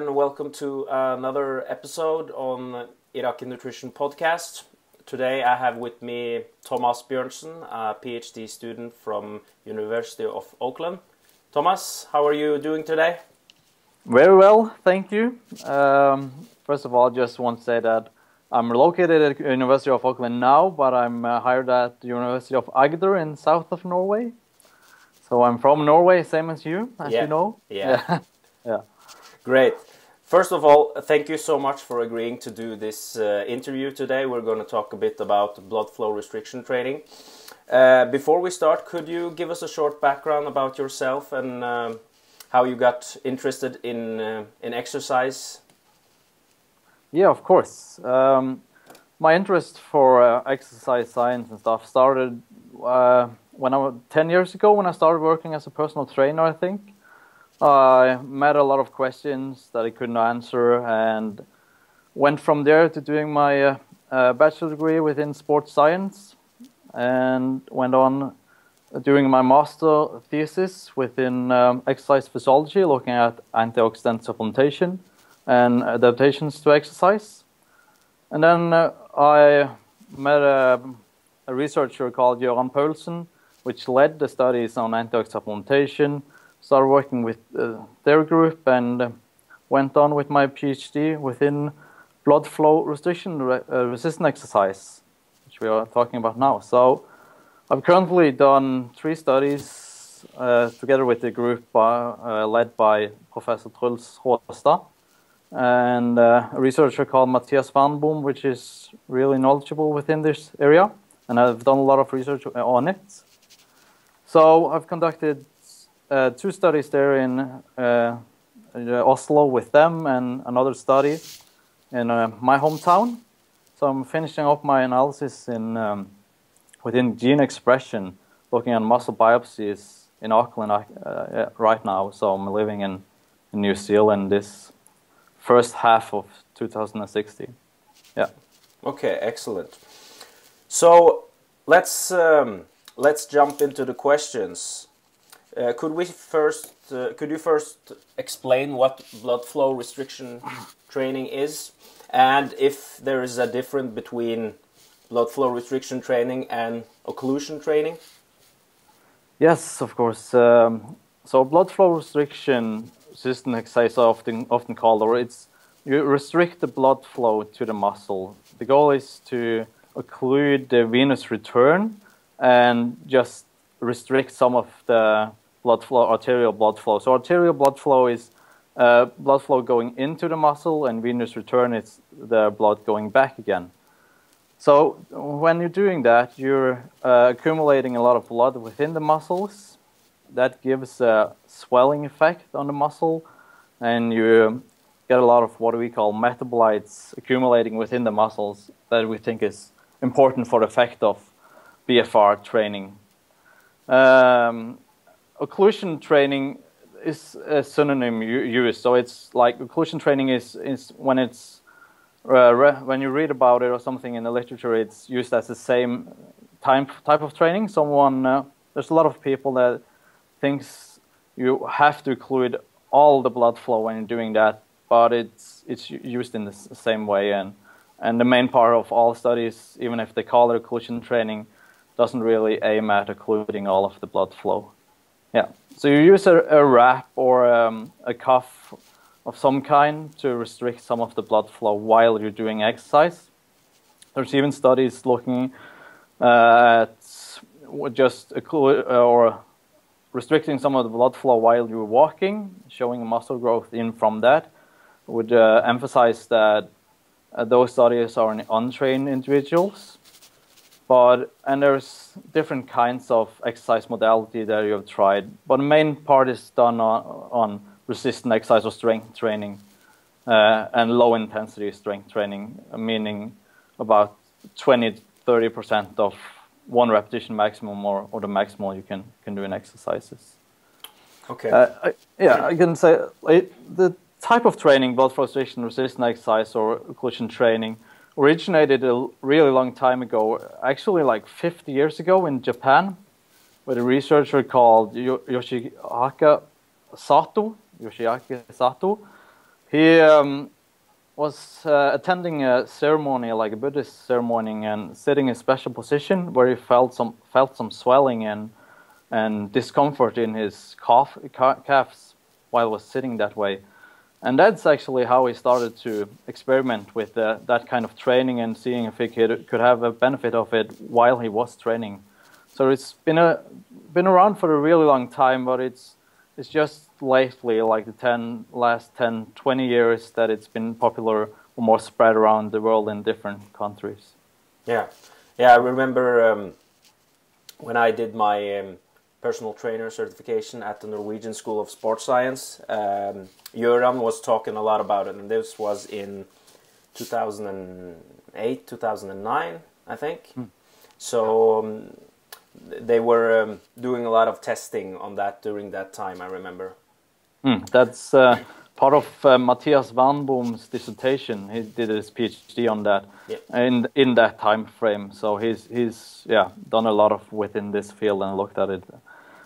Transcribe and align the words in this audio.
And 0.00 0.14
welcome 0.14 0.50
to 0.52 0.86
another 0.90 1.70
episode 1.70 2.30
on 2.30 2.88
Iraqi 3.12 3.44
Nutrition 3.44 3.90
Podcast. 3.90 4.62
Today 5.04 5.42
I 5.42 5.56
have 5.56 5.76
with 5.76 6.00
me 6.00 6.44
Thomas 6.64 7.02
Bjørnsen, 7.06 7.64
a 7.70 7.94
PhD 8.02 8.48
student 8.48 8.94
from 8.94 9.42
University 9.66 10.24
of 10.24 10.54
Auckland. 10.58 11.00
Thomas, 11.52 12.06
how 12.12 12.26
are 12.26 12.32
you 12.32 12.56
doing 12.56 12.82
today? 12.82 13.18
Very 14.06 14.34
well, 14.34 14.74
thank 14.84 15.12
you. 15.12 15.38
Um, 15.66 16.32
first 16.64 16.86
of 16.86 16.94
all, 16.94 17.10
just 17.10 17.38
want 17.38 17.58
to 17.58 17.64
say 17.64 17.80
that 17.80 18.08
I'm 18.50 18.70
located 18.70 19.20
at 19.20 19.38
University 19.38 19.90
of 19.90 20.02
Auckland 20.02 20.40
now, 20.40 20.70
but 20.70 20.94
I'm 20.94 21.26
uh, 21.26 21.40
hired 21.40 21.68
at 21.68 22.00
the 22.00 22.08
University 22.08 22.54
of 22.54 22.64
Agder 22.74 23.20
in 23.20 23.36
south 23.36 23.70
of 23.70 23.84
Norway. 23.84 24.32
So 25.28 25.42
I'm 25.42 25.58
from 25.58 25.84
Norway, 25.84 26.22
same 26.22 26.48
as 26.48 26.64
you, 26.64 26.90
as 26.98 27.12
Yeah. 27.12 27.20
you 27.22 27.28
know. 27.28 27.60
Yeah. 27.68 28.20
yeah. 28.64 28.80
Great. 29.42 29.74
First 30.30 30.52
of 30.52 30.64
all, 30.64 30.92
thank 30.94 31.28
you 31.28 31.36
so 31.36 31.58
much 31.58 31.82
for 31.82 32.02
agreeing 32.02 32.38
to 32.38 32.52
do 32.52 32.76
this 32.76 33.16
uh, 33.16 33.44
interview 33.48 33.90
today. 33.90 34.26
We're 34.26 34.42
going 34.42 34.60
to 34.60 34.64
talk 34.64 34.92
a 34.92 34.96
bit 34.96 35.18
about 35.18 35.68
blood 35.68 35.90
flow 35.90 36.12
restriction 36.12 36.62
training. 36.62 37.02
Uh, 37.68 38.04
before 38.04 38.40
we 38.40 38.52
start, 38.52 38.86
could 38.86 39.08
you 39.08 39.32
give 39.32 39.50
us 39.50 39.60
a 39.62 39.66
short 39.66 40.00
background 40.00 40.46
about 40.46 40.78
yourself 40.78 41.32
and 41.32 41.64
um, 41.64 41.98
how 42.50 42.62
you 42.62 42.76
got 42.76 43.16
interested 43.24 43.80
in 43.82 44.20
uh, 44.20 44.44
in 44.62 44.72
exercise? 44.72 45.62
Yeah, 47.10 47.30
of 47.30 47.42
course. 47.42 47.98
Um, 48.04 48.62
my 49.18 49.34
interest 49.34 49.80
for 49.80 50.22
uh, 50.22 50.42
exercise 50.46 51.10
science 51.10 51.50
and 51.50 51.58
stuff 51.58 51.88
started 51.88 52.40
uh, 52.84 53.26
when 53.50 53.74
I 53.74 53.78
was 53.78 53.94
10 54.10 54.30
years 54.30 54.54
ago 54.54 54.74
when 54.74 54.86
I 54.86 54.92
started 54.92 55.22
working 55.22 55.54
as 55.54 55.66
a 55.66 55.70
personal 55.70 56.06
trainer, 56.06 56.42
I 56.42 56.52
think. 56.52 56.94
I 57.62 58.18
met 58.22 58.56
a 58.56 58.62
lot 58.62 58.80
of 58.80 58.90
questions 58.90 59.68
that 59.72 59.84
I 59.84 59.90
couldn't 59.90 60.16
answer 60.16 60.82
and 60.86 61.44
went 62.14 62.40
from 62.40 62.64
there 62.64 62.88
to 62.88 63.00
doing 63.02 63.30
my 63.30 63.62
uh, 63.62 63.76
uh, 64.10 64.32
bachelor 64.32 64.70
degree 64.70 64.98
within 64.98 65.34
sports 65.34 65.70
science 65.70 66.36
and 66.94 67.60
went 67.70 67.94
on 67.94 68.34
doing 69.02 69.28
my 69.28 69.42
master 69.42 70.06
thesis 70.30 70.96
within 70.96 71.52
um, 71.52 71.82
exercise 71.86 72.26
physiology, 72.26 72.84
looking 72.84 73.12
at 73.12 73.38
antioxidant 73.52 74.24
supplementation 74.24 74.98
and 75.46 75.82
adaptations 75.82 76.60
to 76.60 76.72
exercise. 76.72 77.44
And 78.30 78.42
then 78.42 78.72
uh, 78.72 78.92
I 79.14 79.68
met 80.16 80.40
a, 80.40 80.80
a 81.46 81.54
researcher 81.54 82.10
called 82.10 82.40
Gøran 82.40 82.72
Paulsen, 82.72 83.26
which 83.64 83.86
led 83.86 84.18
the 84.18 84.28
studies 84.28 84.78
on 84.78 84.92
antioxidant 84.92 85.30
supplementation. 85.30 86.22
Started 86.60 86.86
working 86.86 87.22
with 87.22 87.38
uh, 87.58 87.78
their 88.04 88.22
group 88.24 88.66
and 88.66 89.02
uh, 89.02 89.10
went 89.68 89.96
on 89.96 90.14
with 90.14 90.30
my 90.30 90.46
PhD 90.46 91.18
within 91.18 91.72
blood 92.24 92.46
flow 92.46 92.82
restriction 92.82 93.42
re- 93.42 93.60
uh, 93.72 93.86
resistant 93.86 94.26
exercise, 94.26 95.02
which 95.46 95.60
we 95.60 95.68
are 95.68 95.86
talking 95.86 96.18
about 96.18 96.38
now. 96.38 96.60
So 96.60 97.04
I've 97.70 97.82
currently 97.82 98.30
done 98.32 98.90
three 98.96 99.14
studies 99.14 100.24
uh, 100.36 100.70
together 100.70 101.04
with 101.04 101.20
the 101.20 101.30
group 101.30 101.64
uh, 101.74 102.46
led 102.46 102.76
by 102.76 103.10
Professor 103.32 103.70
Truls 103.70 104.20
Raastad 104.24 104.84
and 105.52 106.18
uh, 106.18 106.48
a 106.52 106.60
researcher 106.60 107.04
called 107.04 107.28
Mathias 107.28 107.70
Wernbom, 107.70 108.22
which 108.22 108.44
is 108.44 108.90
really 109.08 109.38
knowledgeable 109.38 109.92
within 109.92 110.22
this 110.22 110.50
area, 110.60 110.90
and 111.28 111.40
I've 111.40 111.64
done 111.64 111.78
a 111.78 111.82
lot 111.82 111.98
of 111.98 112.12
research 112.12 112.46
on 112.46 112.88
it. 112.88 113.00
So 114.26 114.70
I've 114.70 114.86
conducted 114.86 115.44
uh, 116.10 116.30
two 116.30 116.50
studies 116.50 116.90
there 116.90 117.16
in 117.16 117.40
uh, 117.78 118.18
uh, 118.74 119.10
Oslo 119.10 119.46
with 119.46 119.70
them, 119.72 120.06
and 120.06 120.42
another 120.46 120.74
study 120.74 121.18
in 121.92 122.10
uh, 122.10 122.30
my 122.40 122.58
hometown. 122.58 123.18
So 123.78 123.86
I'm 123.86 124.04
finishing 124.04 124.44
up 124.44 124.64
my 124.64 124.82
analysis 124.82 125.48
in 125.48 125.76
um, 125.76 126.10
within 126.82 127.16
gene 127.16 127.40
expression, 127.40 128.18
looking 128.50 128.72
at 128.72 128.82
muscle 128.82 129.14
biopsies 129.14 130.04
in 130.20 130.32
Auckland 130.32 130.84
right 131.58 131.84
now. 131.84 132.10
So 132.10 132.34
I'm 132.34 132.46
living 132.46 132.80
in, 132.80 133.02
in 133.52 133.60
New 133.60 133.74
Zealand 133.74 134.30
this 134.30 134.72
first 135.38 135.74
half 135.74 136.12
of 136.12 136.26
2016. 136.54 137.54
Yeah. 138.16 138.26
Okay, 138.84 139.18
excellent. 139.20 139.78
So 140.68 141.24
let's 141.66 142.10
um, 142.10 142.66
let's 142.96 143.26
jump 143.26 143.60
into 143.60 143.84
the 143.84 143.94
questions. 143.94 144.88
Uh, 145.56 145.72
could 145.72 145.92
we 145.92 146.04
first? 146.04 146.72
Uh, 146.92 147.12
could 147.16 147.30
you 147.30 147.38
first 147.38 147.92
explain 148.16 148.74
what 148.74 149.04
blood 149.20 149.44
flow 149.44 149.72
restriction 149.72 150.40
training 150.88 151.26
is, 151.26 151.72
and 152.10 152.54
if 152.58 152.98
there 152.98 153.22
is 153.22 153.38
a 153.38 153.46
difference 153.46 153.92
between 153.92 154.54
blood 155.08 155.30
flow 155.30 155.48
restriction 155.48 156.00
training 156.00 156.46
and 156.48 156.84
occlusion 157.04 157.62
training? 157.62 157.98
Yes, 159.40 159.82
of 159.82 159.96
course. 159.96 160.34
Um, 160.34 160.96
so 161.24 161.44
blood 161.44 161.70
flow 161.70 161.96
restriction 161.96 162.90
resistant 163.10 163.56
exercise 163.56 163.98
often 163.98 164.46
often 164.50 164.74
called, 164.74 165.02
or 165.02 165.18
it's 165.18 165.48
you 165.84 166.02
restrict 166.02 166.60
the 166.60 166.66
blood 166.66 167.04
flow 167.04 167.42
to 167.42 167.64
the 167.66 167.74
muscle. 167.74 168.36
The 168.58 168.64
goal 168.64 168.92
is 168.92 169.20
to 169.26 169.66
occlude 169.96 170.68
the 170.68 170.86
venous 170.86 171.30
return 171.30 172.00
and 172.38 172.96
just 173.06 173.46
restrict 173.80 174.30
some 174.30 174.54
of 174.54 174.68
the 174.86 175.32
blood 175.62 175.84
flow, 175.84 176.08
arterial 176.08 176.52
blood 176.52 176.78
flow. 176.78 176.98
So 176.98 177.12
arterial 177.12 177.52
blood 177.52 177.78
flow 177.78 178.06
is 178.06 178.30
uh, 178.76 179.06
blood 179.18 179.42
flow 179.42 179.62
going 179.62 179.96
into 179.96 180.28
the 180.28 180.36
muscle, 180.36 180.86
and 180.86 181.02
venous 181.02 181.36
return 181.36 181.74
is 181.74 182.00
the 182.12 182.50
blood 182.50 182.84
going 182.86 183.10
back 183.10 183.38
again. 183.38 183.70
So 184.58 185.04
when 185.10 185.58
you're 185.60 185.68
doing 185.68 186.02
that, 186.02 186.38
you're 186.38 186.84
uh, 187.02 187.32
accumulating 187.34 187.96
a 187.96 188.02
lot 188.02 188.16
of 188.16 188.28
blood 188.28 188.56
within 188.56 188.94
the 188.94 189.00
muscles. 189.00 189.78
That 190.34 190.62
gives 190.62 191.00
a 191.00 191.34
swelling 191.46 192.04
effect 192.04 192.54
on 192.54 192.66
the 192.66 192.72
muscle, 192.72 193.24
and 193.80 194.12
you 194.12 194.62
get 195.08 195.18
a 195.18 195.24
lot 195.24 195.42
of 195.42 195.58
what 195.58 195.76
we 195.76 195.88
call 195.88 196.12
metabolites 196.14 197.16
accumulating 197.18 197.76
within 197.76 198.04
the 198.04 198.12
muscles 198.12 198.70
that 198.90 199.08
we 199.08 199.18
think 199.18 199.42
is 199.42 199.72
important 200.02 200.46
for 200.46 200.60
the 200.60 200.66
effect 200.66 201.02
of 201.02 201.18
BFR 201.88 202.44
training. 202.44 202.96
Um, 203.88 204.78
occlusion 205.40 206.00
training 206.00 206.58
is 207.04 207.34
a 207.46 207.62
synonym 207.62 208.22
used, 208.22 208.80
so 208.80 208.94
it's 208.94 209.34
like 209.34 209.58
occlusion 209.58 210.00
training 210.00 210.28
is, 210.28 210.54
is 210.56 210.92
when 210.96 211.18
it's 211.18 211.62
uh, 212.28 212.52
when 212.84 213.00
you 213.00 213.08
read 213.08 213.30
about 213.30 213.62
it 213.62 213.70
or 213.70 213.80
something 213.80 214.14
in 214.14 214.24
the 214.24 214.30
literature, 214.30 214.74
it's 214.74 215.08
used 215.08 215.32
as 215.32 215.46
the 215.46 215.54
same 215.54 216.12
type 216.62 216.90
type 217.06 217.22
of 217.22 217.32
training. 217.32 217.68
Someone 217.68 218.26
uh, 218.26 218.44
there's 218.74 218.90
a 218.90 218.94
lot 218.94 219.06
of 219.06 219.22
people 219.22 219.54
that 219.54 219.80
thinks 220.40 221.00
you 221.36 221.66
have 221.70 222.02
to 222.04 222.14
occlude 222.14 222.56
all 222.90 223.22
the 223.22 223.30
blood 223.30 223.58
flow 223.58 223.80
when 223.80 223.96
you're 223.96 224.06
doing 224.06 224.34
that, 224.34 224.62
but 224.90 225.12
it's 225.12 225.64
it's 225.66 225.90
used 225.90 226.34
in 226.34 226.44
the 226.44 226.52
same 226.52 227.06
way 227.06 227.32
and 227.32 227.54
and 227.98 228.20
the 228.20 228.24
main 228.24 228.48
part 228.48 228.74
of 228.74 228.92
all 228.92 229.14
studies, 229.14 229.78
even 229.80 230.00
if 230.00 230.14
they 230.14 230.22
call 230.22 230.50
it 230.52 230.62
occlusion 230.62 231.02
training, 231.02 231.46
doesn't 231.96 232.22
really 232.22 232.58
aim 232.62 232.90
at 232.90 233.08
occluding 233.08 233.66
all 233.66 233.84
of 233.86 233.98
the 234.00 234.06
blood 234.06 234.34
flow. 234.34 234.72
Yeah, 235.32 235.48
so 235.76 235.88
you 235.88 236.00
use 236.00 236.26
a, 236.26 236.38
a 236.50 236.64
wrap 236.64 237.08
or 237.14 237.52
um, 237.52 237.92
a 238.04 238.12
cuff 238.12 238.74
of 239.24 239.38
some 239.38 239.62
kind 239.62 240.16
to 240.18 240.34
restrict 240.34 240.80
some 240.80 241.00
of 241.00 241.14
the 241.14 241.22
blood 241.22 241.48
flow 241.48 241.74
while 241.74 242.20
you're 242.20 242.30
doing 242.30 242.62
exercise. 242.62 243.30
There's 244.14 244.34
even 244.34 244.50
studies 244.50 245.06
looking 245.06 245.52
uh, 246.20 246.86
at 246.86 247.92
just 247.92 248.32
or 248.52 249.38
restricting 250.12 250.58
some 250.58 250.74
of 250.74 250.84
the 250.84 250.90
blood 250.90 251.14
flow 251.14 251.36
while 251.36 251.68
you're 251.68 251.84
walking, 251.84 252.56
showing 252.68 253.06
muscle 253.06 253.38
growth 253.38 253.72
in 253.72 253.92
from 253.92 254.20
that. 254.22 254.50
Would 255.06 255.32
uh, 255.32 255.62
emphasize 255.64 256.26
that 256.26 256.70
uh, 257.32 257.44
those 257.44 257.72
studies 257.72 258.16
are 258.16 258.32
in 258.32 258.44
untrained 258.50 259.08
individuals, 259.08 259.98
but 260.90 261.32
and 261.44 261.62
there's 261.62 262.14
different 262.34 262.66
kinds 262.66 263.12
of 263.12 263.28
exercise 263.46 263.88
modality 263.88 264.42
that 264.42 264.64
you 264.64 264.72
have 264.72 264.86
tried. 264.86 265.30
But 265.46 265.58
the 265.58 265.62
main 265.62 265.94
part 265.94 266.28
is 266.28 266.50
done 266.50 266.80
on, 266.80 267.04
on 267.30 267.60
resistant 267.86 268.34
exercise 268.34 268.64
or 268.64 268.72
strength 268.72 269.16
training 269.16 269.60
uh, 270.26 270.66
and 270.74 270.90
low 270.90 271.14
intensity 271.14 271.70
strength 271.70 272.10
training, 272.10 272.60
meaning 272.76 273.36
about 273.78 274.16
20 274.56 274.96
30 275.26 275.48
percent 275.50 275.88
of 275.98 276.16
one 276.66 276.90
repetition 276.90 277.36
maximum 277.36 277.84
or, 277.84 278.08
or 278.10 278.20
the 278.20 278.26
maximal 278.26 278.74
you 278.74 278.82
can 278.82 279.04
can 279.24 279.36
do 279.36 279.44
in 279.44 279.52
exercises. 279.52 280.34
Okay. 281.30 281.50
Uh, 281.50 281.68
I, 281.84 281.94
yeah, 282.18 282.46
I 282.46 282.56
can 282.56 282.74
say 282.74 282.98
it, 283.28 283.76
the 283.76 283.94
type 284.20 284.44
of 284.44 284.56
training, 284.56 284.96
blood 284.96 285.12
flow 285.12 285.22
restriction 285.22 285.64
resistant 285.64 286.04
exercise 286.04 286.56
or 286.56 286.80
occlusion 286.80 287.30
training, 287.30 287.76
originated 288.16 288.84
a 288.84 289.06
really 289.22 289.50
long 289.50 289.72
time 289.74 290.02
ago, 290.02 290.38
actually 290.62 291.02
like 291.02 291.26
50 291.26 291.72
years 291.72 292.00
ago 292.00 292.26
in 292.26 292.42
Japan, 292.42 292.96
with 293.66 293.78
a 293.78 293.82
researcher 293.82 294.42
called 294.42 294.94
Yo- 294.94 295.18
Yoshihaka 295.18 296.42
Sato. 296.96 297.56
Yoshiaki 297.82 298.42
Sato. 298.50 298.98
He 299.70 300.00
um, 300.00 300.50
was 301.16 301.64
uh, 301.64 301.90
attending 301.94 302.44
a 302.44 302.66
ceremony, 302.66 303.32
like 303.32 303.52
a 303.52 303.56
Buddhist 303.56 304.06
ceremony, 304.06 304.66
and 304.66 304.96
sitting 304.96 305.28
in 305.28 305.32
a 305.32 305.34
special 305.34 305.72
position 305.72 306.32
where 306.32 306.48
he 306.48 306.56
felt 306.56 306.94
some 306.94 307.14
felt 307.32 307.56
some 307.56 307.70
swelling 307.70 308.24
and 308.24 308.50
and 309.10 309.50
discomfort 309.50 310.18
in 310.18 310.34
his 310.34 310.76
calf, 310.84 311.18
calves 311.66 312.14
while 312.50 312.70
was 312.70 312.84
sitting 312.84 313.16
that 313.16 313.36
way. 313.36 313.60
And 314.22 314.38
that's 314.38 314.66
actually 314.66 315.04
how 315.04 315.26
he 315.26 315.34
started 315.34 315.78
to 315.78 316.08
experiment 316.26 316.94
with 316.94 317.16
uh, 317.16 317.38
that 317.46 317.66
kind 317.66 317.84
of 317.84 317.96
training 317.96 318.40
and 318.40 318.56
seeing 318.56 318.84
if 318.84 318.98
he 318.98 319.08
could, 319.08 319.48
could 319.48 319.60
have 319.60 319.82
a 319.82 319.90
benefit 319.90 320.34
of 320.34 320.52
it 320.52 320.78
while 320.80 321.18
he 321.20 321.28
was 321.28 321.56
training. 321.56 322.02
So 322.54 322.68
it's 322.68 322.92
been 322.92 323.16
a 323.16 323.40
been 323.94 324.06
around 324.06 324.36
for 324.36 324.54
a 324.54 324.60
really 324.60 324.84
long 324.84 325.08
time, 325.08 325.44
but 325.44 325.60
it's 325.60 325.96
it's 326.36 326.48
just 326.48 326.88
lately, 327.02 327.60
like 327.60 327.86
the 327.86 327.92
10, 327.92 328.46
last 328.52 328.96
10, 328.96 329.26
20 329.34 329.68
years, 329.68 330.10
that 330.12 330.30
it's 330.30 330.48
been 330.48 330.74
popular 330.74 331.28
or 331.56 331.64
more 331.64 331.78
spread 331.78 332.16
around 332.16 332.52
the 332.52 332.60
world 332.60 332.88
in 332.88 333.02
different 333.02 333.52
countries. 333.52 334.12
Yeah, 334.64 334.86
yeah. 335.38 335.52
I 335.52 335.56
remember 335.56 336.32
um, 336.32 336.52
when 337.58 337.76
I 337.76 337.90
did 337.90 338.14
my 338.14 338.58
um, 338.58 338.76
personal 339.20 339.52
trainer 339.52 339.90
certification 339.90 340.62
at 340.62 340.80
the 340.80 340.86
Norwegian 340.86 341.34
School 341.34 341.60
of 341.60 341.70
Sports 341.70 342.04
Science. 342.04 342.60
Um, 342.68 343.28
was 343.54 344.20
talking 344.20 344.56
a 344.56 344.62
lot 344.62 344.80
about 344.80 345.06
it, 345.06 345.16
and 345.16 345.30
this 345.30 345.58
was 345.58 345.86
in 345.86 346.24
2008, 346.94 348.66
2009, 348.66 349.60
I 349.86 349.96
think. 349.96 350.32
Mm. 350.38 350.48
So 350.98 351.58
um, 351.58 351.96
they 352.54 353.00
were 353.00 353.42
um, 353.42 353.60
doing 353.78 354.06
a 354.06 354.10
lot 354.10 354.28
of 354.28 354.40
testing 354.40 354.96
on 354.96 355.16
that 355.16 355.42
during 355.42 355.70
that 355.72 355.92
time. 355.92 356.20
I 356.20 356.26
remember. 356.26 356.74
Mm, 357.44 357.68
that's 357.70 358.12
uh, 358.12 358.38
part 358.76 358.94
of 358.94 359.06
uh, 359.24 359.38
Mathias 359.38 359.92
Wernbom's 359.92 360.68
dissertation. 360.68 361.48
He 361.48 361.62
did 361.62 361.88
his 361.88 362.10
PhD 362.10 362.70
on 362.70 362.82
that 362.82 363.04
in 363.54 363.86
in 363.94 364.14
that 364.16 364.38
time 364.38 364.66
frame. 364.66 365.12
So 365.12 365.36
he's 365.36 365.66
he's 365.66 366.22
yeah 366.28 366.50
done 366.68 366.86
a 366.86 366.92
lot 366.92 367.12
of 367.12 367.32
within 367.32 367.70
this 367.70 367.90
field 367.90 368.22
and 368.22 368.36
looked 368.36 368.58
at 368.58 368.68
it 368.70 368.84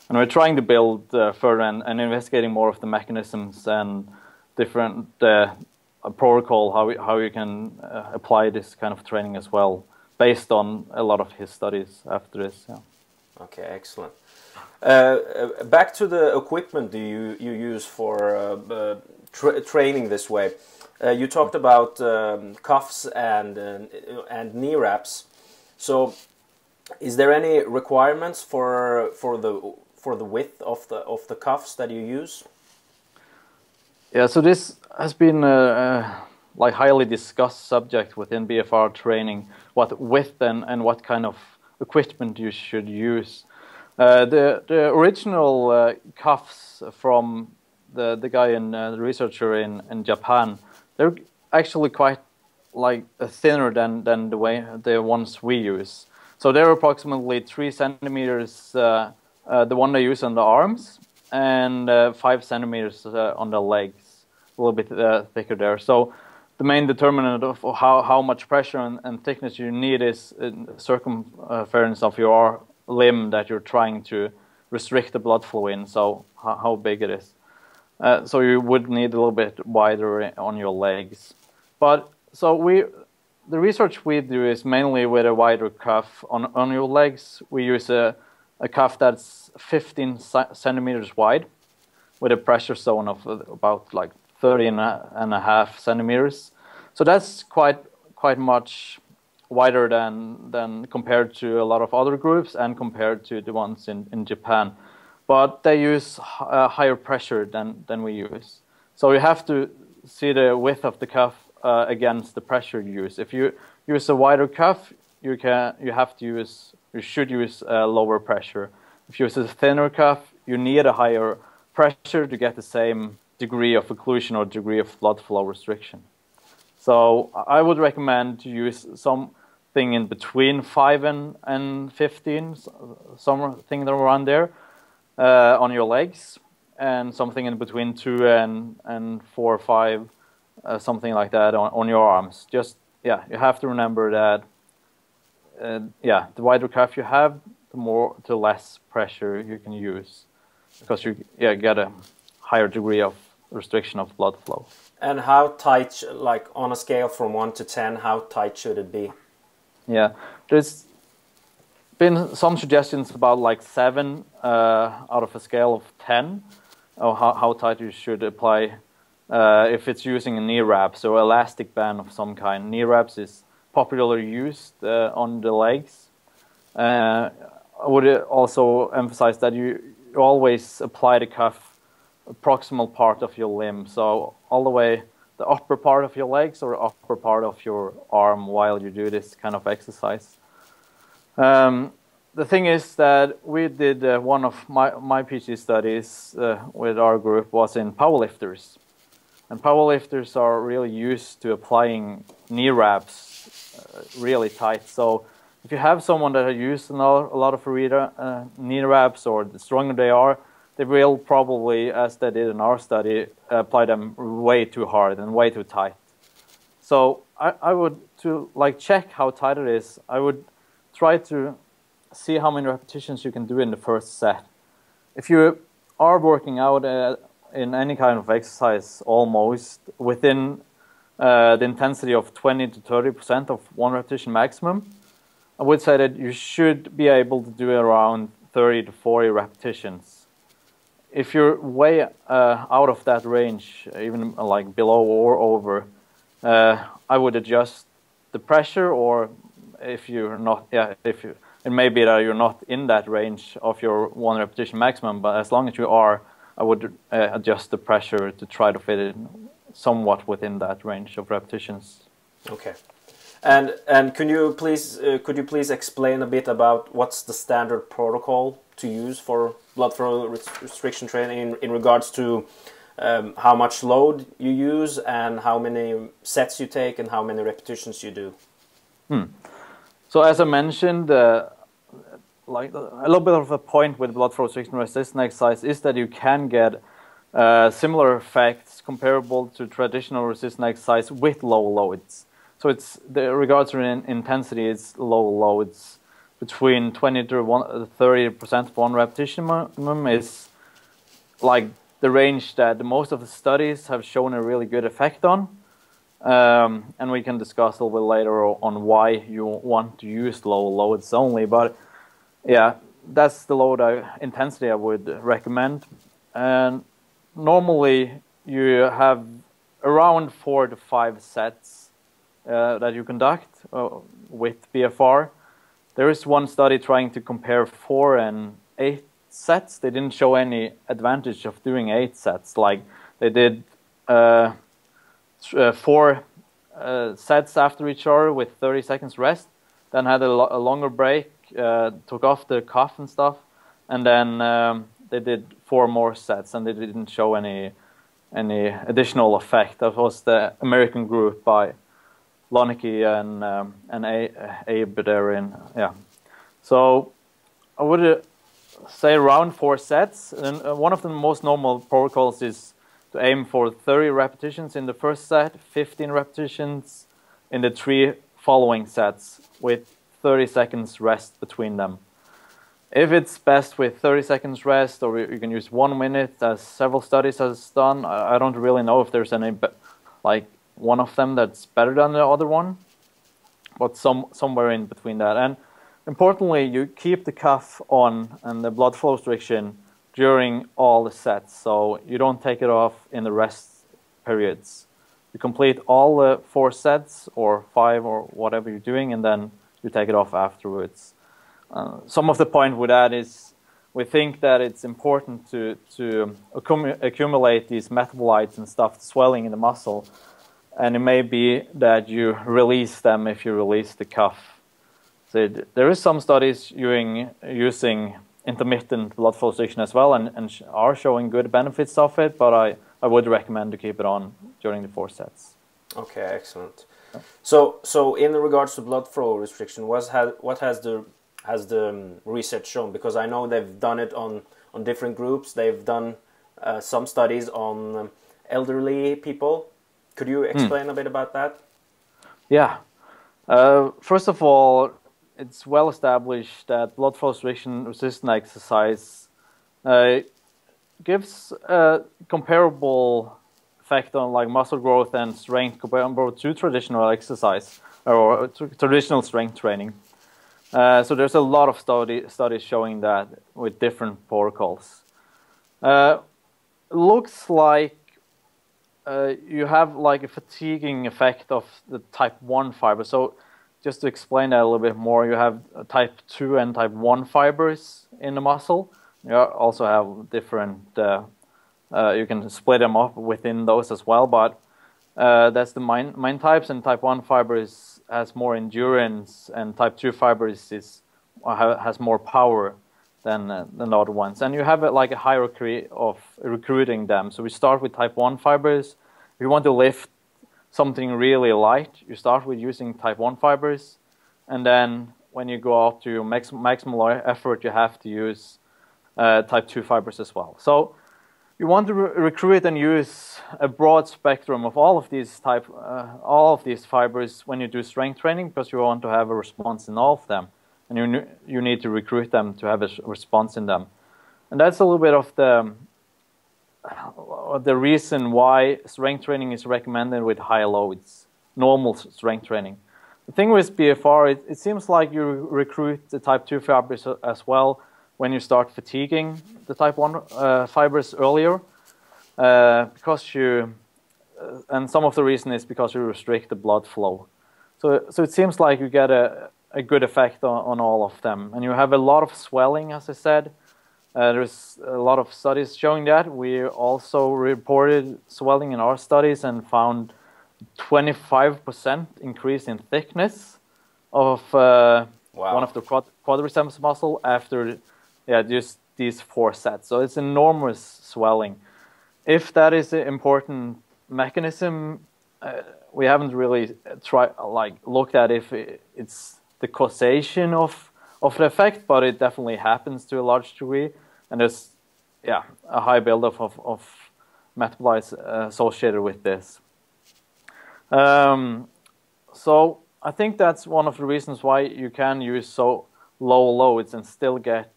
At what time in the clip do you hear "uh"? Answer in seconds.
1.15-1.33, 5.23-5.55, 7.83-8.11, 14.83-15.65, 18.37-18.97, 43.99-44.25, 45.71-45.95, 48.75-48.91, 59.47-59.51, 59.51-59.65, 61.91-62.13, 63.07-63.35, 78.01-78.25, 111.63-111.87, 135.19-135.59, 140.65-140.79, 145.61-145.81, 164.43-165.07, 169.31-169.69, 174.83-175.13, 176.75-177.31, 194.05-194.21, 196.39-196.59, 208.19-208.45, 226.85-227.17, 231.19-231.57, 242.03-242.67, 246.43-246.85, 257.13-257.29, 264.99-265.19, 281.11-281.49, 287.35-287.71, 322.49-322.79, 323.73-323.89, 334.09-334.53, 335.55-335.73, 336.77-337.15, 341.57-341.93, 358.01-358.17, 360.67-360.75, 401.71-401.99, 436.63-436.81, 443.49-443.91, 449.85-450.21, 460.75-461.05, 465.81-466.19, 469.07-469.35, 480.99-481.23, 481.93-482.13, 485.17-485.51, 493.51-493.67, 509.17-509.43, 515.71-516.09, 540.17-540.67, 542.39-542.87, 544.41-544.59, 554.15-554.33, 564.55-565.07, 575.43-575.63, 588.13-588.47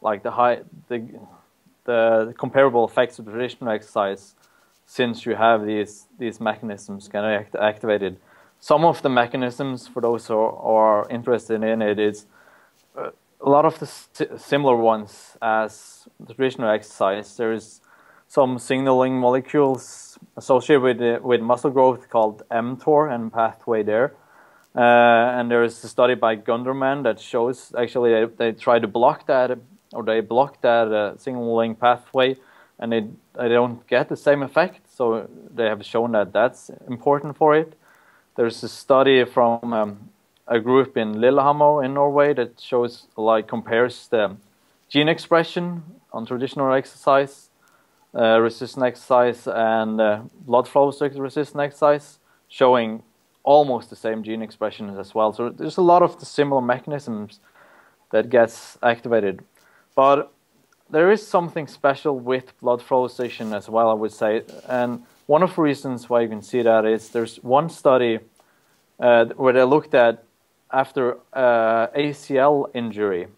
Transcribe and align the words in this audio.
like 0.00 0.22
the 0.22 0.30
high 0.30 0.60
the 0.88 1.06
the 1.84 2.34
comparable 2.38 2.86
effects 2.86 3.18
of 3.18 3.26
traditional 3.26 3.70
exercise 3.70 4.34
since 4.86 5.24
you 5.24 5.34
have 5.34 5.64
these 5.64 6.06
these 6.18 6.40
mechanisms 6.40 7.08
kind 7.08 7.24
of 7.26 7.32
act 7.40 7.54
activated. 7.54 8.16
Some 8.58 8.84
of 8.84 9.00
the 9.02 9.08
mechanisms 9.08 9.88
for 9.88 10.02
those 10.02 10.26
who 10.26 10.36
are, 10.36 11.08
interested 11.08 11.62
in 11.62 11.80
it 11.80 11.98
is 11.98 12.26
uh, 12.96 13.10
a 13.40 13.48
lot 13.48 13.64
of 13.64 13.78
the 13.78 13.86
similar 14.38 14.76
ones 14.76 15.38
as 15.40 16.06
traditional 16.26 16.68
exercise. 16.68 17.36
There's 17.36 17.80
some 18.28 18.58
signaling 18.58 19.18
molecules 19.18 20.18
associated 20.36 20.82
with 20.82 21.22
with 21.22 21.40
muscle 21.40 21.70
growth 21.70 22.10
called 22.10 22.42
mTOR 22.50 23.12
and 23.14 23.32
pathway 23.32 23.82
there. 23.82 24.14
Uh, 24.74 25.36
and 25.36 25.50
there 25.50 25.64
is 25.64 25.82
a 25.82 25.88
study 25.88 26.14
by 26.14 26.36
Gundermann 26.36 27.02
that 27.02 27.18
shows 27.18 27.72
actually 27.76 28.10
they, 28.12 28.24
they 28.40 28.52
try 28.52 28.78
to 28.78 28.86
block 28.86 29.26
that 29.26 29.58
or 29.92 30.02
they 30.02 30.20
block 30.20 30.60
that 30.62 30.92
uh, 30.92 31.16
signaling 31.16 31.74
pathway 31.74 32.36
and 32.78 32.92
they, 32.92 33.06
they 33.34 33.48
don't 33.48 33.86
get 33.86 34.08
the 34.08 34.16
same 34.16 34.42
effect. 34.42 34.80
So 34.90 35.28
they 35.54 35.66
have 35.66 35.84
shown 35.84 36.12
that 36.12 36.32
that's 36.32 36.70
important 36.88 37.36
for 37.36 37.54
it. 37.54 37.74
There's 38.36 38.62
a 38.62 38.68
study 38.68 39.24
from 39.24 39.72
um, 39.72 40.10
a 40.46 40.58
group 40.58 40.96
in 40.96 41.20
Lillehammer 41.20 41.84
in 41.84 41.94
Norway 41.94 42.34
that 42.34 42.60
shows 42.60 43.06
like 43.16 43.46
compares 43.46 44.08
the 44.08 44.36
gene 44.88 45.08
expression 45.08 45.82
on 46.12 46.26
traditional 46.26 46.72
exercise, 46.72 47.50
uh, 48.14 48.40
resistant 48.40 48.84
exercise, 48.84 49.46
and 49.46 50.00
uh, 50.00 50.22
blood 50.46 50.66
flow 50.66 50.86
resistant 50.86 51.60
exercise, 51.60 52.18
showing 52.48 53.02
almost 53.42 53.90
the 53.90 53.96
same 53.96 54.22
gene 54.22 54.42
expression 54.42 54.98
as 54.98 55.14
well. 55.14 55.32
So 55.32 55.50
there's 55.50 55.76
a 55.76 55.82
lot 55.82 56.02
of 56.02 56.18
the 56.18 56.26
similar 56.26 56.60
mechanisms 56.60 57.40
that 58.10 58.28
gets 58.28 58.78
activated. 58.82 59.44
But 59.94 60.32
there 60.90 61.10
is 61.10 61.26
something 61.26 61.66
special 61.66 62.18
with 62.18 62.58
blood 62.60 62.82
flow 62.82 63.04
restriction 63.04 63.52
as 63.52 63.68
well, 63.68 63.88
I 63.90 63.94
would 63.94 64.12
say. 64.12 64.42
And 64.68 65.04
one 65.26 65.42
of 65.42 65.54
the 65.54 65.62
reasons 65.62 66.08
why 66.08 66.22
you 66.22 66.28
can 66.28 66.42
see 66.42 66.62
that 66.62 66.84
is 66.84 67.10
there's 67.10 67.36
one 67.36 67.68
study 67.70 68.18
uh, 68.98 69.26
where 69.36 69.52
they 69.52 69.62
looked 69.62 69.94
at 69.94 70.24
after 70.72 71.18
uh, 71.32 71.88
ACL 71.88 72.70
injury 72.74 73.28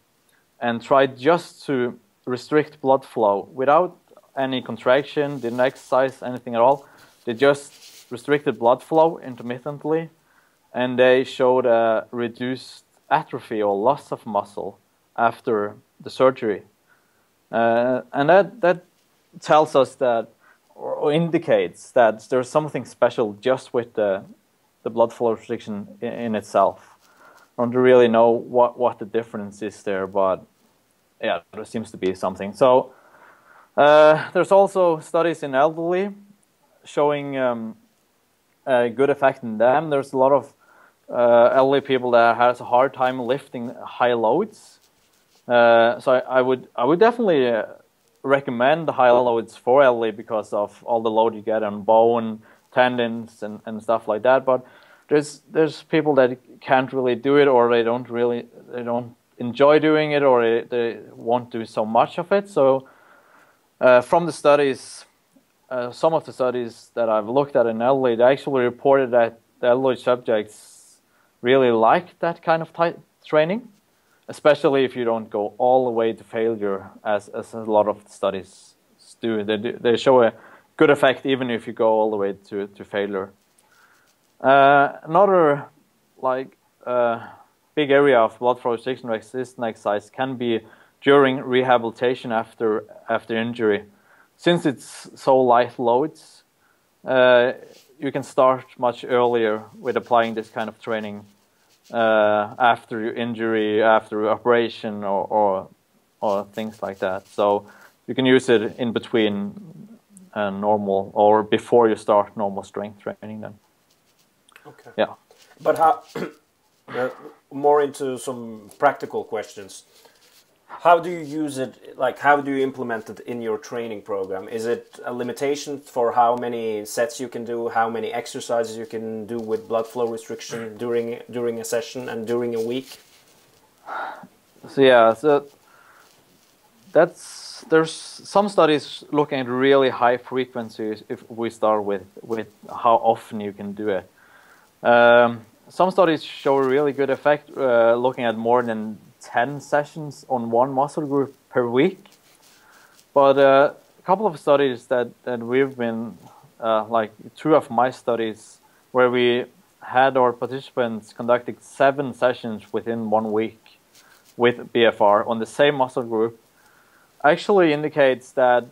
and 0.61 0.83
tried 0.83 1.19
just 1.19 1.65
to 1.67 1.99
restrict 2.25 2.81
blood 2.81 3.05
flow 3.05 3.49
without 3.53 3.97
any 4.37 4.63
contraction, 4.63 5.41
didn't 5.41 5.61
exercise 5.61 6.23
anything 6.23 6.55
at 6.55 6.61
all. 6.61 6.87
They 7.25 7.35
just 7.35 8.11
restricted 8.11 8.59
blood 8.59 8.83
flow 8.83 9.19
intermittently 9.19 10.11
and 10.73 10.99
they 10.99 11.25
showed 11.25 11.67
a 11.67 12.07
reduced 12.11 12.85
atrophy 13.11 13.63
or 13.63 13.77
loss 13.77 14.13
of 14.13 14.25
muscle 14.25 14.79
after 15.17 15.77
the 16.03 16.11
surgery. 16.11 16.63
Uh, 17.51 18.03
and 18.13 18.29
that, 18.29 18.61
that 18.61 18.85
tells 19.41 19.77
us 19.77 19.95
that, 19.97 20.29
or 20.75 21.13
indicates 21.13 21.91
that 21.93 22.29
there's 22.29 22.49
something 22.49 22.85
special 22.85 23.35
just 23.35 23.75
with 23.75 23.95
the, 23.95 24.25
the 24.83 24.91
blood 24.91 25.13
flow 25.13 25.33
restriction 25.33 25.87
in, 26.01 26.13
in 26.13 26.35
itself. 26.35 26.99
I 27.59 27.63
don't 27.63 27.75
really 27.75 28.09
know 28.09 28.31
what, 28.31 28.79
what 28.79 28.99
the 28.99 29.05
difference 29.05 29.63
is 29.63 29.83
there, 29.83 30.07
but 30.07 30.45
yeah, 31.23 31.41
there 31.53 31.65
seems 31.65 31.91
to 31.91 31.97
be 31.97 32.15
something. 32.15 32.53
So 32.53 32.95
uh, 33.77 34.31
there's 34.33 34.51
also 34.51 34.99
studies 35.01 35.43
in 35.43 35.55
elderly 35.55 36.11
showing 36.85 37.37
um, 37.37 37.77
a 38.67 38.89
good 38.89 39.11
effect 39.11 39.43
in 39.43 39.59
them. 39.59 39.91
There's 39.91 40.13
a 40.13 40.19
lot 40.19 40.33
of 40.33 40.55
uh, 41.09 41.51
elderly 41.55 41.81
people 41.81 42.11
that 42.13 42.37
has 42.37 42.61
a 42.61 42.65
hard 42.65 42.95
time 42.95 43.21
lifting 43.21 43.75
high 43.85 44.15
loads. 44.15 44.81
Uh, 45.49 45.99
so 45.99 46.13
I, 46.13 46.41
would 46.41 46.69
I 46.77 46.85
would 46.85 47.01
definitely 47.01 47.49
uh, 47.49 47.65
recommend 48.23 48.87
the 48.87 48.93
high 48.93 49.11
loads 49.11 49.57
for 49.57 49.83
elderly 49.83 50.13
because 50.13 50.53
of 50.53 50.83
all 50.85 51.03
the 51.03 51.11
load 51.11 51.35
you 51.35 51.43
get 51.43 51.63
on 51.63 51.83
bone, 51.83 52.43
tendons, 52.73 53.43
and, 53.43 53.61
and 53.67 53.83
stuff 53.83 54.07
like 54.07 54.23
that. 54.23 54.45
But 54.45 54.65
there's 55.09 55.43
there's 55.51 55.83
people 55.83 56.15
that 56.15 56.39
can't 56.61 56.93
really 56.93 57.17
do 57.17 57.37
it, 57.37 57.49
or 57.49 57.69
they 57.71 57.83
don't 57.83 58.09
really 58.09 58.47
they 58.73 58.83
don't 58.83 59.17
enjoy 59.39 59.81
doing 59.81 60.13
it, 60.13 60.23
or 60.23 60.43
they, 60.43 60.67
they 60.69 61.01
won't 61.13 61.51
do 61.51 61.65
so 61.65 61.85
much 61.85 62.19
of 62.19 62.31
it. 62.31 62.49
So 62.49 62.89
uh, 63.81 64.01
from 64.01 64.27
the 64.27 64.33
studies, 64.33 65.05
uh, 65.69 65.91
some 65.91 66.15
of 66.15 66.25
the 66.25 66.33
studies 66.33 66.93
that 66.95 67.09
I've 67.09 67.29
looked 67.29 67.57
at 67.57 67.67
in 67.67 67.83
elderly, 67.83 68.15
they 68.15 68.25
actually 68.25 68.63
reported 68.63 69.11
that 69.11 69.41
the 69.59 69.67
elderly 69.67 69.97
subjects 69.97 71.01
really 71.41 71.73
like 71.73 72.17
that 72.21 72.43
kind 72.43 72.63
of 72.63 72.73
training 73.25 73.72
especially 74.35 74.83
if 74.89 74.97
you 74.97 75.05
don't 75.05 75.29
go 75.29 75.43
all 75.59 75.85
the 75.85 75.95
way 76.01 76.09
to 76.15 76.25
failure, 76.25 76.91
as, 77.05 77.29
as 77.29 77.53
a 77.53 77.59
lot 77.59 77.87
of 77.87 77.97
studies 78.09 78.75
do. 79.21 79.45
They, 79.45 79.59
do, 79.59 79.79
they 79.79 79.97
show 79.97 80.23
a 80.23 80.33
good 80.77 80.91
effect 80.91 81.27
even 81.27 81.51
if 81.51 81.67
you 81.67 81.75
go 81.75 81.91
all 81.99 82.11
the 82.11 82.17
way 82.17 82.33
to, 82.49 82.67
to 82.67 82.85
failure. 82.85 83.31
Uh, 84.41 84.97
another 85.03 85.67
like 86.31 86.57
uh, 86.87 87.29
big 87.75 87.91
area 87.91 88.19
of 88.19 88.39
blood 88.39 88.59
flow 88.61 88.73
restriction 88.73 89.09
resistant 89.09 89.67
exercise 89.67 90.11
can 90.11 90.37
be 90.37 90.61
during 91.03 91.37
rehabilitation 91.41 92.33
after 92.33 92.85
after 93.09 93.37
injury. 93.37 93.85
Since 94.37 94.67
it's 94.67 95.11
so 95.15 95.39
light 95.41 95.79
loads, 95.79 96.45
uh, 97.05 97.53
you 98.01 98.11
can 98.11 98.23
start 98.23 98.65
much 98.79 99.05
earlier 99.05 99.65
with 99.79 99.97
applying 99.97 100.35
this 100.35 100.49
kind 100.49 100.69
of 100.69 100.81
training 100.81 101.27
uh, 101.91 102.55
after 102.59 103.13
injury, 103.13 103.83
after 103.83 104.29
operation, 104.29 105.05
or, 105.05 105.27
or, 105.27 105.69
or 106.21 106.45
things 106.53 106.83
like 106.83 106.99
that. 106.99 107.27
So 107.29 107.67
you 108.07 108.15
can 108.15 108.27
use 108.27 108.49
it 108.49 108.77
in 108.79 108.93
between 108.93 109.89
uh, 110.35 110.51
normal 110.51 111.11
or 111.15 111.43
before 111.43 111.89
you 111.89 111.97
start 111.97 112.37
normal 112.37 112.63
strength 112.63 113.01
training. 113.01 113.41
Then. 113.41 113.55
Okay. 114.67 114.91
Yeah. 114.97 115.15
But 115.61 115.79
how? 115.79 116.03
uh, 116.89 117.11
more 117.51 117.83
into 117.83 118.19
some 118.19 118.71
practical 118.79 119.25
questions 119.25 119.85
how 120.81 120.99
do 120.99 121.11
you 121.11 121.21
use 121.21 121.59
it 121.59 121.99
like 121.99 122.19
how 122.19 122.41
do 122.41 122.51
you 122.51 122.63
implement 122.63 123.09
it 123.11 123.21
in 123.21 123.43
your 123.43 123.59
training 123.59 124.03
program? 124.03 124.49
Is 124.49 124.67
it 124.67 124.99
a 125.05 125.13
limitation 125.13 125.81
for 125.81 126.13
how 126.13 126.37
many 126.37 126.85
sets 126.85 127.21
you 127.21 127.29
can 127.29 127.45
do 127.45 127.69
how 127.69 127.89
many 127.89 128.13
exercises 128.13 128.77
you 128.77 128.87
can 128.87 129.27
do 129.27 129.39
with 129.39 129.69
blood 129.69 129.87
flow 129.87 130.07
restriction 130.07 130.77
during 130.77 131.21
during 131.31 131.61
a 131.61 131.65
session 131.65 132.09
and 132.09 132.27
during 132.27 132.55
a 132.55 132.61
week? 132.61 132.99
So 134.69 134.81
yeah 134.83 135.15
so 135.15 135.47
that's 136.93 137.65
there's 137.69 137.93
some 137.93 138.49
studies 138.49 139.05
looking 139.11 139.41
at 139.41 139.49
really 139.49 139.91
high 139.91 140.17
frequencies 140.17 141.05
if 141.09 141.29
we 141.31 141.51
start 141.51 141.85
with 141.85 142.05
with 142.23 142.49
how 142.69 142.97
often 142.97 143.41
you 143.41 143.53
can 143.53 143.73
do 143.73 143.89
it. 143.89 144.11
Um, 144.83 145.47
some 145.69 145.91
studies 145.91 146.23
show 146.23 146.57
really 146.57 146.93
good 146.93 147.11
effect 147.11 147.51
uh, 147.57 147.95
looking 147.95 148.25
at 148.25 148.37
more 148.37 148.63
than 148.63 148.99
10 149.23 149.61
sessions 149.61 150.27
on 150.29 150.51
one 150.51 150.73
muscle 150.73 151.07
group 151.07 151.35
per 151.49 151.67
week. 151.67 152.05
But 153.15 153.39
uh, 153.39 153.73
a 153.99 154.03
couple 154.03 154.27
of 154.27 154.39
studies 154.39 154.87
that, 154.87 155.11
that 155.25 155.41
we've 155.41 155.77
been, 155.77 156.19
uh, 156.61 156.85
like 156.85 157.13
two 157.37 157.55
of 157.55 157.71
my 157.71 157.91
studies, 157.91 158.59
where 158.91 159.11
we 159.11 159.47
had 159.81 160.17
our 160.17 160.33
participants 160.33 161.13
conducting 161.13 161.57
seven 161.61 162.15
sessions 162.15 162.73
within 162.73 163.11
one 163.11 163.33
week 163.33 163.79
with 164.37 164.73
BFR 164.73 165.27
on 165.27 165.39
the 165.39 165.47
same 165.47 165.75
muscle 165.75 166.03
group, 166.03 166.41
actually 167.25 167.73
indicates 167.73 168.33
that 168.33 168.67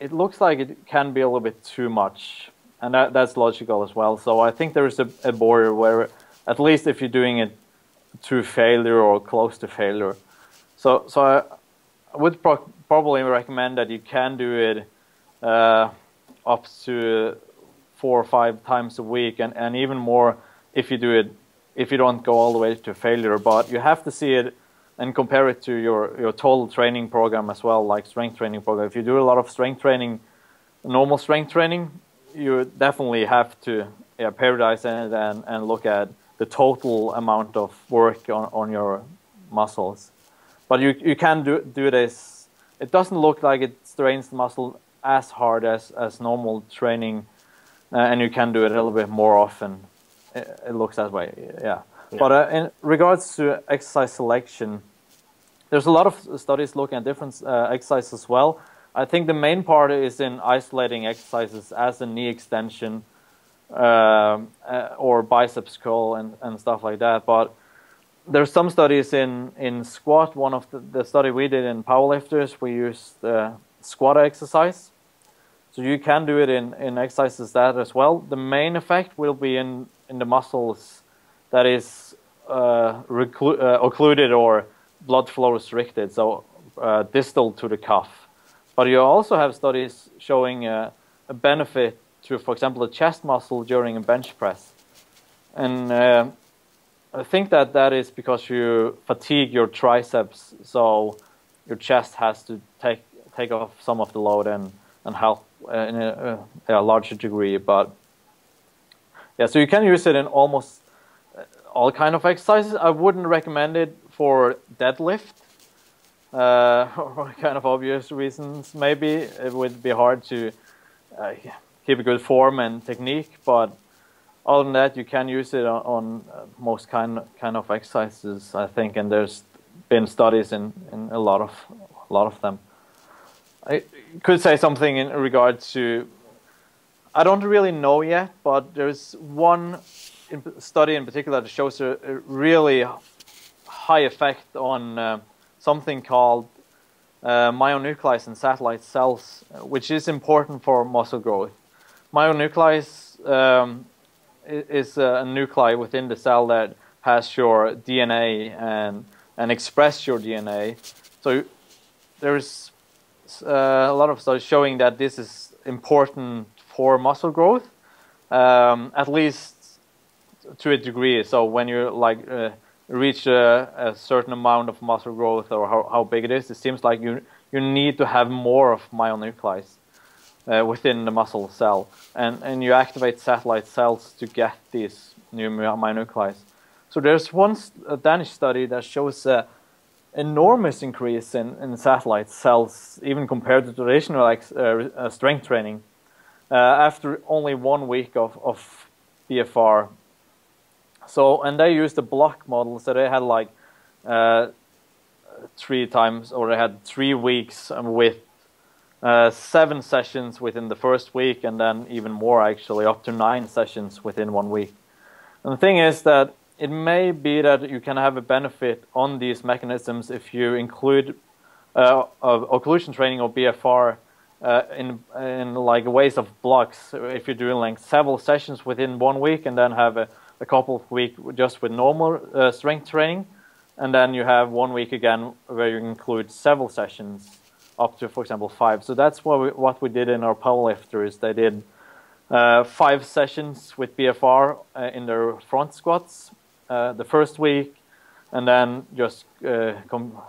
it 0.00 0.12
looks 0.12 0.40
like 0.40 0.58
it 0.58 0.86
can 0.86 1.12
be 1.12 1.20
a 1.20 1.26
little 1.26 1.40
bit 1.40 1.62
too 1.64 1.88
much. 1.88 2.50
And 2.80 2.94
that, 2.94 3.12
that's 3.12 3.36
logical 3.36 3.82
as 3.82 3.94
well. 3.94 4.16
So 4.18 4.40
I 4.40 4.50
think 4.50 4.74
there 4.74 4.86
is 4.86 4.98
a, 4.98 5.08
a 5.24 5.32
border 5.32 5.72
where, 5.74 6.10
at 6.46 6.60
least 6.60 6.86
if 6.86 7.00
you're 7.00 7.08
doing 7.08 7.38
it 7.38 7.56
to 8.22 8.42
failure 8.42 9.00
or 9.00 9.20
close 9.20 9.58
to 9.58 9.68
failure. 9.68 10.16
So, 10.76 11.04
so 11.08 11.20
I 12.12 12.16
would 12.16 12.42
pro 12.42 12.56
probably 12.88 13.22
recommend 13.22 13.78
that 13.78 13.90
you 13.90 13.98
can 13.98 14.36
do 14.36 14.56
it 14.58 14.88
uh, 15.42 15.90
up 16.46 16.66
to 16.84 17.36
four 17.96 18.20
or 18.20 18.24
five 18.24 18.64
times 18.64 18.98
a 18.98 19.02
week, 19.02 19.40
and, 19.40 19.56
and 19.56 19.74
even 19.74 19.96
more 19.96 20.36
if 20.74 20.90
you 20.90 20.98
do 20.98 21.12
it 21.12 21.32
if 21.74 21.90
you 21.90 21.98
don't 21.98 22.22
go 22.22 22.32
all 22.32 22.52
the 22.52 22.58
way 22.58 22.74
to 22.74 22.94
failure. 22.94 23.38
But 23.38 23.70
you 23.70 23.78
have 23.80 24.02
to 24.04 24.10
see 24.10 24.34
it 24.34 24.56
and 24.98 25.14
compare 25.14 25.48
it 25.48 25.62
to 25.62 25.74
your, 25.74 26.18
your 26.18 26.32
total 26.32 26.68
training 26.68 27.10
program 27.10 27.50
as 27.50 27.62
well, 27.62 27.86
like 27.86 28.06
strength 28.06 28.38
training 28.38 28.62
program. 28.62 28.86
If 28.86 28.96
you 28.96 29.02
do 29.02 29.18
a 29.18 29.26
lot 29.30 29.36
of 29.38 29.50
strength 29.50 29.82
training, 29.82 30.20
normal 30.84 31.18
strength 31.18 31.52
training, 31.52 31.90
you 32.34 32.64
definitely 32.78 33.26
have 33.26 33.60
to 33.62 33.88
yeah, 34.18 34.30
periodize 34.30 34.84
it 34.84 35.12
and, 35.12 35.44
and 35.46 35.68
look 35.68 35.84
at 35.84 36.08
the 36.38 36.46
total 36.46 37.14
amount 37.14 37.56
of 37.56 37.74
work 37.90 38.28
on, 38.28 38.50
on 38.52 38.70
your 38.70 39.02
muscles. 39.50 40.10
But 40.68 40.80
you, 40.80 40.94
you 41.00 41.16
can 41.16 41.44
do, 41.44 41.60
do 41.60 41.90
this. 41.90 42.48
It 42.80 42.90
doesn't 42.90 43.16
look 43.16 43.42
like 43.42 43.62
it 43.62 43.76
strains 43.84 44.28
the 44.28 44.36
muscle 44.36 44.80
as 45.02 45.30
hard 45.30 45.64
as, 45.64 45.92
as 45.92 46.20
normal 46.20 46.64
training, 46.70 47.26
uh, 47.92 47.98
and 47.98 48.20
you 48.20 48.28
can 48.28 48.52
do 48.52 48.64
it 48.64 48.72
a 48.72 48.74
little 48.74 48.90
bit 48.90 49.08
more 49.08 49.36
often. 49.36 49.80
It, 50.34 50.60
it 50.66 50.74
looks 50.74 50.96
that 50.96 51.12
way, 51.12 51.32
yeah. 51.36 51.82
yeah. 52.12 52.18
But 52.18 52.32
uh, 52.32 52.48
in 52.50 52.70
regards 52.82 53.36
to 53.36 53.62
exercise 53.68 54.12
selection, 54.12 54.82
there's 55.70 55.86
a 55.86 55.90
lot 55.90 56.06
of 56.06 56.40
studies 56.40 56.76
looking 56.76 56.98
at 56.98 57.04
different 57.04 57.42
uh, 57.44 57.68
exercises 57.70 58.12
as 58.12 58.28
well. 58.28 58.60
I 58.94 59.04
think 59.04 59.26
the 59.26 59.34
main 59.34 59.62
part 59.62 59.90
is 59.90 60.20
in 60.20 60.40
isolating 60.40 61.06
exercises 61.06 61.72
as 61.72 62.00
a 62.00 62.06
knee 62.06 62.28
extension, 62.28 63.04
um, 63.70 64.48
uh, 64.66 64.90
or 64.98 65.22
biceps 65.22 65.76
curl 65.76 66.14
and, 66.14 66.36
and 66.42 66.58
stuff 66.60 66.82
like 66.82 66.98
that. 67.00 67.26
But 67.26 67.54
there's 68.28 68.52
some 68.52 68.70
studies 68.70 69.12
in, 69.12 69.52
in 69.58 69.84
squat. 69.84 70.36
One 70.36 70.54
of 70.54 70.70
the, 70.70 70.78
the 70.78 71.04
study 71.04 71.30
we 71.30 71.48
did 71.48 71.64
in 71.64 71.82
powerlifters, 71.82 72.60
we 72.60 72.72
used 72.72 73.24
uh, 73.24 73.52
squat 73.80 74.16
exercise. 74.16 74.90
So 75.72 75.82
you 75.82 75.98
can 75.98 76.24
do 76.26 76.38
it 76.38 76.48
in, 76.48 76.74
in 76.74 76.96
exercises 76.96 77.52
that 77.52 77.76
as 77.76 77.94
well. 77.94 78.20
The 78.20 78.36
main 78.36 78.76
effect 78.76 79.18
will 79.18 79.34
be 79.34 79.56
in, 79.56 79.86
in 80.08 80.18
the 80.18 80.24
muscles 80.24 81.02
that 81.50 81.66
is 81.66 82.16
uh, 82.48 83.02
uh, 83.02 83.78
occluded 83.82 84.32
or 84.32 84.66
blood 85.02 85.28
flow 85.28 85.50
restricted, 85.50 86.12
so 86.12 86.44
uh, 86.80 87.02
distal 87.04 87.52
to 87.52 87.68
the 87.68 87.76
cuff. 87.76 88.28
But 88.74 88.86
you 88.86 89.00
also 89.00 89.36
have 89.36 89.54
studies 89.54 90.10
showing 90.18 90.66
a 90.66 90.92
benefit 91.32 92.00
to, 92.26 92.38
for 92.38 92.52
example, 92.52 92.86
the 92.86 92.92
chest 92.92 93.24
muscle 93.24 93.62
during 93.64 93.96
a 93.96 94.00
bench 94.00 94.36
press. 94.38 94.72
And 95.54 95.90
uh, 95.90 96.26
I 97.14 97.22
think 97.22 97.50
that 97.50 97.72
that 97.72 97.92
is 97.92 98.10
because 98.10 98.50
you 98.50 98.98
fatigue 99.06 99.52
your 99.52 99.66
triceps, 99.66 100.54
so 100.62 101.16
your 101.66 101.76
chest 101.76 102.14
has 102.16 102.42
to 102.44 102.60
take 102.80 103.02
take 103.36 103.52
off 103.52 103.70
some 103.82 104.00
of 104.00 104.12
the 104.12 104.20
load 104.20 104.46
and 104.46 104.72
and 105.04 105.14
help 105.14 105.44
uh, 105.68 105.78
in 105.78 105.96
a, 105.96 106.38
a, 106.68 106.82
larger 106.82 107.14
degree. 107.14 107.56
But 107.58 107.90
yeah, 109.38 109.46
so 109.46 109.58
you 109.58 109.66
can 109.66 109.84
use 109.84 110.06
it 110.06 110.16
in 110.16 110.26
almost 110.26 110.80
uh, 111.36 111.44
all 111.72 111.92
kind 111.92 112.14
of 112.14 112.24
exercises. 112.24 112.74
I 112.74 112.90
wouldn't 112.90 113.26
recommend 113.26 113.76
it 113.76 113.96
for 114.10 114.56
deadlift. 114.78 115.32
Uh, 116.32 116.86
for 116.94 117.34
kind 117.40 117.56
of 117.56 117.64
obvious 117.64 118.10
reasons, 118.10 118.74
maybe 118.74 119.12
it 119.46 119.52
would 119.52 119.82
be 119.82 119.90
hard 119.90 120.24
to 120.24 120.50
uh, 121.18 121.32
keep 121.86 121.98
a 122.00 122.02
good 122.02 122.20
form 122.20 122.58
and 122.58 122.84
technique. 122.84 123.30
But 123.44 123.76
other 124.44 124.64
than 124.64 124.72
that, 124.74 124.96
you 124.96 125.04
can 125.04 125.28
use 125.28 125.54
it 125.54 125.64
on, 125.64 125.82
on 125.82 126.24
uh, 126.32 126.44
most 126.58 126.88
kind 126.88 127.20
kind 127.40 127.56
of 127.56 127.70
exercises, 127.70 128.54
I 128.54 128.66
think. 128.66 128.96
And 128.96 129.10
there's 129.10 129.44
been 129.88 130.06
studies 130.06 130.52
in, 130.52 130.72
in 130.92 131.10
a 131.12 131.18
lot 131.18 131.40
of 131.40 131.52
a 132.10 132.12
lot 132.12 132.26
of 132.26 132.40
them. 132.40 132.58
I 133.66 133.82
could 134.22 134.40
say 134.40 134.56
something 134.56 134.96
in 134.96 135.08
regard 135.10 135.60
to. 135.72 136.08
I 137.14 137.24
don't 137.24 137.42
really 137.42 137.72
know 137.72 138.02
yet, 138.02 138.30
but 138.42 138.74
there's 138.74 139.16
one 139.18 139.78
study 140.58 140.96
in 140.96 141.06
particular 141.06 141.40
that 141.40 141.48
shows 141.48 141.80
a, 141.80 141.98
a 142.06 142.14
really 142.26 142.84
high 143.66 144.00
effect 144.00 144.54
on 144.54 144.98
uh, 144.98 145.20
something 145.58 146.02
called 146.02 146.46
uh, 147.22 147.50
myonucleus 147.52 148.26
and 148.26 148.36
satellite 148.36 148.84
cells, 148.84 149.44
which 149.62 149.90
is 149.90 150.08
important 150.08 150.62
for 150.62 150.84
muscle 150.84 151.20
growth 151.20 151.52
myonucleus 152.16 152.90
um, 153.28 153.84
is 154.46 154.96
a 154.96 155.24
nuclei 155.26 155.74
within 155.74 156.08
the 156.08 156.16
cell 156.16 156.46
that 156.46 156.76
has 157.02 157.36
your 157.36 157.74
DNA 157.74 158.28
and 158.58 159.04
and 159.36 159.52
express 159.52 160.06
your 160.06 160.18
DNA. 160.18 160.62
So 161.20 161.44
there's 162.20 162.72
uh, 163.42 163.92
a 163.92 163.96
lot 164.00 164.08
of 164.08 164.20
studies 164.20 164.42
showing 164.42 164.78
that 164.78 164.96
this 164.96 165.18
is 165.18 165.52
important 165.66 166.48
for 166.74 166.96
muscle 166.96 167.30
growth, 167.30 167.68
um, 168.30 168.92
at 168.96 169.08
least 169.08 169.54
to 170.58 170.70
a 170.70 170.78
degree. 170.78 171.22
So 171.22 171.44
when 171.44 171.68
you 171.68 171.90
like 171.90 172.18
uh, 172.30 172.50
reach 172.88 173.26
a, 173.26 173.70
a, 173.76 173.94
certain 173.94 174.32
amount 174.32 174.70
of 174.70 174.80
muscle 174.80 175.12
growth 175.12 175.52
or 175.52 175.68
how, 175.68 175.86
how 175.92 176.04
big 176.04 176.24
it 176.24 176.30
is, 176.30 176.50
it 176.50 176.56
seems 176.56 176.82
like 176.82 177.02
you 177.02 177.20
you 177.52 177.60
need 177.60 177.98
to 177.98 178.06
have 178.06 178.30
more 178.30 178.72
of 178.72 178.80
myonucleus 178.90 179.76
uh, 180.46 180.64
within 180.64 181.04
the 181.04 181.10
muscle 181.10 181.48
cell, 181.48 181.88
and 182.14 182.42
and 182.42 182.62
you 182.62 182.72
activate 182.72 183.20
satellite 183.20 183.66
cells 183.66 184.12
to 184.18 184.26
get 184.26 184.56
these 184.70 185.14
new 185.32 185.50
myonuclei. 185.50 186.34
So 186.90 187.00
there's 187.00 187.32
one 187.32 187.56
Danish 188.02 188.30
study 188.30 188.66
that 188.66 188.84
shows 188.84 189.26
a 189.26 189.46
enormous 190.16 190.82
increase 190.82 191.34
in, 191.34 191.56
in 191.60 191.76
satellite 191.76 192.30
cells, 192.30 192.98
even 193.02 193.26
compared 193.26 193.66
to 193.66 193.72
traditional 193.72 194.24
uh, 194.24 194.58
uh, 194.58 195.10
strength 195.10 195.46
training, 195.46 195.82
uh, 196.50 196.54
after 196.54 197.20
only 197.28 197.54
one 197.54 197.86
week 197.86 198.16
of, 198.16 198.38
of 198.42 198.88
BFR. 199.28 199.88
So, 201.06 201.42
and 201.42 201.60
they 201.60 201.74
used 201.74 201.98
a 201.98 202.02
block 202.02 202.48
model, 202.48 202.78
so 202.78 202.94
they 202.94 203.08
had 203.08 203.22
like 203.22 203.50
uh, 204.04 204.48
three 205.56 205.86
times, 205.86 206.32
or 206.32 206.48
they 206.48 206.56
had 206.56 206.82
three 206.82 207.14
weeks 207.14 207.70
with 207.76 208.16
uh, 209.06 209.30
seven 209.30 209.82
sessions 209.82 210.40
within 210.40 210.66
the 210.66 210.74
first 210.74 211.14
week, 211.14 211.44
and 211.44 211.60
then 211.60 211.86
even 211.88 212.10
more 212.10 212.42
actually, 212.42 212.84
up 212.84 213.04
to 213.04 213.12
nine 213.12 213.46
sessions 213.46 214.02
within 214.02 214.32
one 214.32 214.50
week. 214.50 214.74
And 215.44 215.52
the 215.52 215.56
thing 215.56 215.78
is 215.78 216.02
that 216.02 216.34
it 216.58 216.70
may 216.70 217.12
be 217.12 217.40
that 217.40 217.70
you 217.70 217.78
can 217.78 217.98
have 217.98 218.16
a 218.16 218.20
benefit 218.20 218.82
on 218.96 219.20
these 219.20 219.44
mechanisms 219.44 220.10
if 220.10 220.34
you 220.34 220.54
include 220.54 221.14
uh, 221.76 222.02
occlusion 222.20 222.92
training 222.92 223.20
or 223.20 223.32
BFR 223.32 223.98
uh, 224.42 224.62
in 224.76 224.98
in 225.16 225.54
like 225.54 225.84
a 225.84 225.90
ways 225.90 226.18
of 226.18 226.26
blocks. 226.42 226.92
If 226.92 227.28
you're 227.28 227.36
doing 227.36 227.58
like 227.58 227.78
several 227.78 228.18
sessions 228.18 228.66
within 228.66 228.98
one 228.98 229.20
week, 229.20 229.46
and 229.46 229.56
then 229.56 229.70
have 229.70 229.96
a, 229.96 230.08
a 230.40 230.46
couple 230.46 230.74
of 230.74 230.90
weeks 230.90 231.20
just 231.36 231.62
with 231.62 231.70
normal 231.70 232.20
uh, 232.34 232.50
strength 232.50 232.90
training, 232.90 233.26
and 233.76 233.94
then 233.94 234.14
you 234.14 234.24
have 234.24 234.50
one 234.50 234.72
week 234.72 234.90
again 234.90 235.34
where 235.46 235.68
you 235.68 235.76
include 235.76 236.32
several 236.32 236.68
sessions 236.68 237.38
up 237.78 237.98
to, 237.98 238.08
for 238.08 238.22
example, 238.22 238.48
five. 238.48 238.84
So 238.84 238.94
that's 238.94 239.24
what 239.24 239.40
we, 239.40 239.48
what 239.48 239.82
we 239.82 239.88
did 239.88 240.08
in 240.08 240.24
our 240.24 240.34
powerlifters. 240.34 241.20
They 241.20 241.32
did 241.32 241.62
uh, 242.30 242.64
five 242.64 243.04
sessions 243.04 243.76
with 243.76 243.96
BFR 243.96 244.58
uh, 244.74 244.90
in 244.92 245.06
their 245.06 245.36
front 245.40 245.74
squats 245.74 246.30
uh, 246.68 246.92
the 246.92 247.04
first 247.04 247.38
week, 247.38 247.76
and 248.32 248.48
then 248.48 248.86
just 248.96 249.24
uh, 249.44 249.74